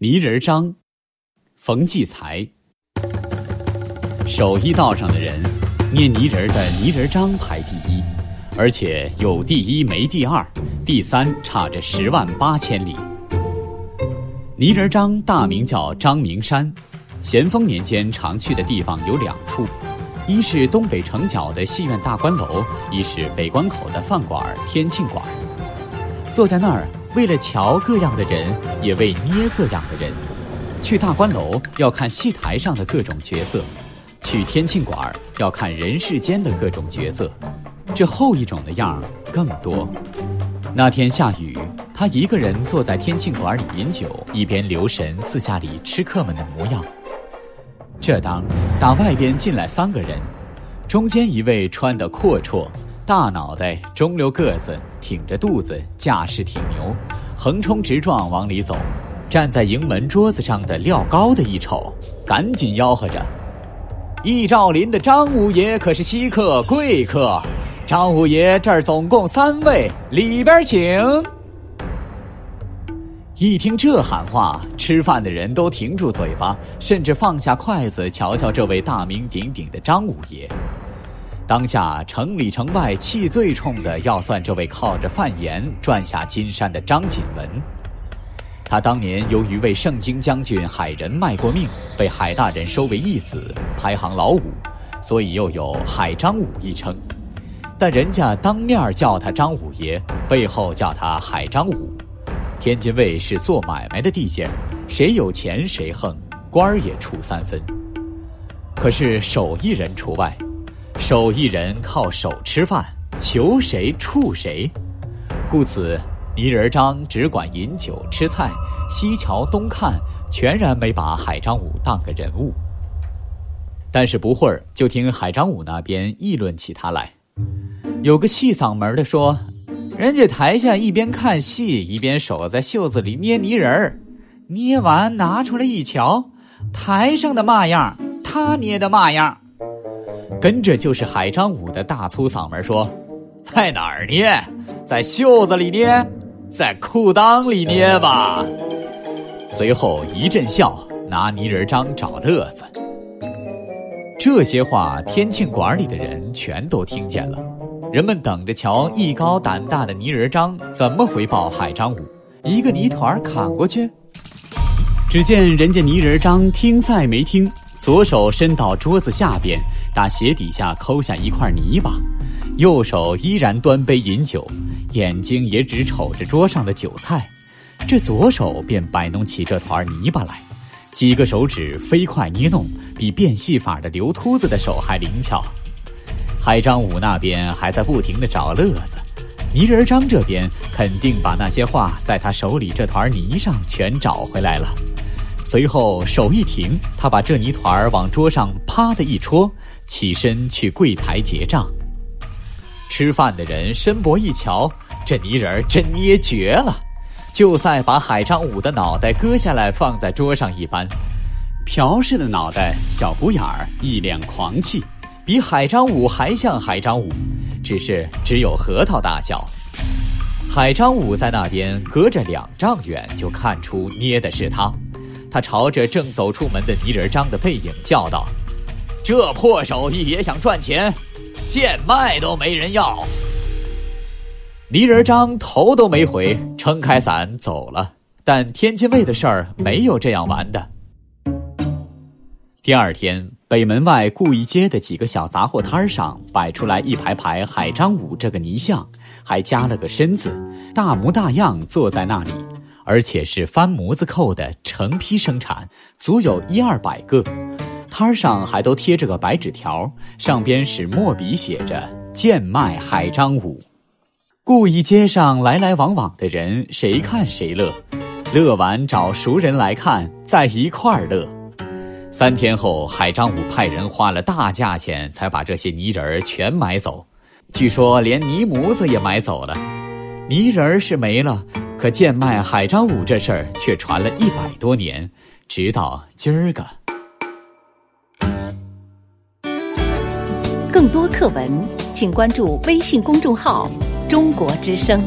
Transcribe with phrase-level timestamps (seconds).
[0.00, 0.72] 泥人张，
[1.56, 2.46] 冯骥才。
[4.28, 5.42] 手艺道上的人，
[5.92, 8.00] 捏泥人的泥人张排第一，
[8.56, 10.46] 而且有第一没第二，
[10.86, 12.94] 第三差着十万八千里。
[14.56, 16.72] 泥人张大名叫张明山，
[17.20, 19.66] 咸丰年间常去的地方有两处，
[20.28, 25.24] 一是东北城角的戏院大观楼，一是北关口的饭馆天庆馆。
[26.32, 26.86] 坐在那儿。
[27.18, 28.46] 为了瞧各样的人，
[28.80, 30.12] 也为捏各样的人。
[30.80, 33.60] 去大观楼要看戏台上的各种角色，
[34.20, 37.28] 去天庆馆要看人世间的各种角色。
[37.92, 39.88] 这后一种的样儿更多。
[40.72, 41.58] 那天下雨，
[41.92, 46.84] 他一个人坐在天庆馆里饮酒，一边留神四下里吃客们的模样。
[48.00, 48.44] 这当
[48.78, 50.20] 打外边进来三个人，
[50.86, 52.68] 中间一位穿得阔绰。
[53.08, 56.94] 大脑袋，中溜个子，挺着肚子，架势挺牛，
[57.38, 58.76] 横冲直撞往里走。
[59.30, 61.90] 站在营门桌子上的廖高的一瞅，
[62.26, 63.24] 赶紧吆喝着
[64.22, 67.40] ：“易兆林的张五爷可是稀客贵客，
[67.86, 70.78] 张五爷这儿总共三位，里边请。”
[73.36, 80.46] 一听这喊话，吃饭的人都停住嘴巴，甚至放下筷子，瞧瞧这位大名鼎鼎的张五爷。
[81.48, 87.48] 当下城里城外气最冲的，要算这位靠着贩盐赚下金山的张锦文。
[88.66, 93.42] 他当年由于为盛京将军海仁卖过命，被海大人收为义子，
[93.78, 94.42] 排行老五，
[95.00, 96.94] 所以又有海张五一称。
[97.78, 101.90] 但人家当面叫他张五爷，背后叫他海张五。
[102.60, 104.46] 天津卫是做买卖的地界，
[104.86, 106.14] 谁有钱谁横，
[106.50, 107.58] 官儿也出三分。
[108.76, 110.36] 可是手艺人除外。
[110.98, 112.84] 手艺人靠手吃饭，
[113.18, 114.70] 求谁处谁，
[115.50, 115.98] 故此
[116.36, 118.50] 泥人张只管饮酒吃菜，
[118.90, 119.98] 西瞧东看，
[120.30, 122.52] 全然没把海张武当个人物。
[123.90, 127.14] 但是不会儿，就听海张武那边议论起他来，
[128.02, 129.38] 有个细嗓门的说
[129.96, 133.98] ：“人家台下一边看戏，一边手在袖子里捏泥人儿，
[134.48, 136.32] 捏完拿出来一瞧，
[136.74, 139.38] 台上的嘛样，他捏的嘛样。”
[140.40, 142.88] 跟着就是海张武的大粗嗓门说
[143.42, 144.32] ：“在哪儿捏？
[144.86, 146.06] 在袖子里捏，
[146.48, 148.44] 在裤裆里捏吧。”
[149.50, 150.78] 随后一阵笑，
[151.08, 152.62] 拿泥人张找乐子。
[154.16, 157.38] 这些话，天庆馆里的人全都听见了。
[157.92, 161.98] 人们等着瞧艺高胆大的泥人张怎么回报海张武。
[162.44, 163.90] 一个泥团砍过去，
[165.10, 167.50] 只见人家泥人张听赛没听，
[167.80, 169.58] 左手伸到桌子下边。
[169.94, 171.92] 打鞋底下抠下一块泥巴，
[172.56, 174.46] 右手依然端杯饮酒，
[174.92, 177.26] 眼睛也只瞅着桌上的酒菜，
[177.86, 180.40] 这左手便摆弄起这团泥巴来，
[180.92, 182.66] 几个手指飞快捏弄，
[182.96, 185.44] 比变戏法的刘秃子的手还灵巧。
[186.40, 188.96] 海张武那边还在不停的找乐子，
[189.52, 194.68] 泥人张这边肯定把那些话在他手里这团泥上全找回来了。
[195.50, 199.50] 随后手一停，他把这泥团儿往桌上啪的一戳。
[199.86, 201.66] 起身去柜台结账。
[202.90, 204.70] 吃饭的人伸脖一瞧，
[205.06, 206.76] 这泥人儿真捏绝了，
[207.32, 210.86] 就在把海张武的脑袋割下来放在桌上一般。
[211.64, 214.84] 朴氏的脑袋小鼓眼儿，一脸狂气，
[215.24, 217.10] 比海张武还像海张武，
[217.64, 219.48] 只是只有核桃大小。
[220.50, 224.70] 海张武在那边隔着两丈远就看出捏的是他，
[225.30, 228.26] 他朝着正走出门的泥人张的背影叫道。
[229.04, 230.92] 这破手艺也想赚钱，
[231.48, 232.98] 贱卖都没人要。
[234.70, 237.92] 泥人张头都没回，撑开伞走了。
[238.22, 240.68] 但天津卫的事儿没有这样完的。
[242.62, 248.86] 第二天，北门外顾义街的几个小杂货摊上摆出来一排排海张武这个泥像，
[249.24, 250.38] 还加了个身子，
[250.74, 252.30] 大模大样坐在那里，
[252.88, 255.68] 而且是翻模子扣的，成批生产，
[255.98, 257.22] 足有一二百个。
[257.90, 263.60] 摊上还都贴着个白纸条，上边使墨笔写着“贱卖海张五”。
[264.42, 267.70] 故意街上来来往往的人，谁看谁乐，
[268.32, 271.28] 乐完找熟人来看，在一块儿乐。
[272.10, 277.06] 三天后，海张武派人花了大价钱才把这些泥人儿全买走，
[277.52, 279.54] 据说连泥模子也买走了。
[280.30, 281.44] 泥人儿是没了，
[281.78, 285.08] 可贱卖海张舞这事儿却传了一百多年，
[285.46, 286.66] 直到今儿个。
[290.72, 291.48] 更多课文，
[291.94, 293.70] 请关注微信公众号
[294.10, 295.00] “中国之声”。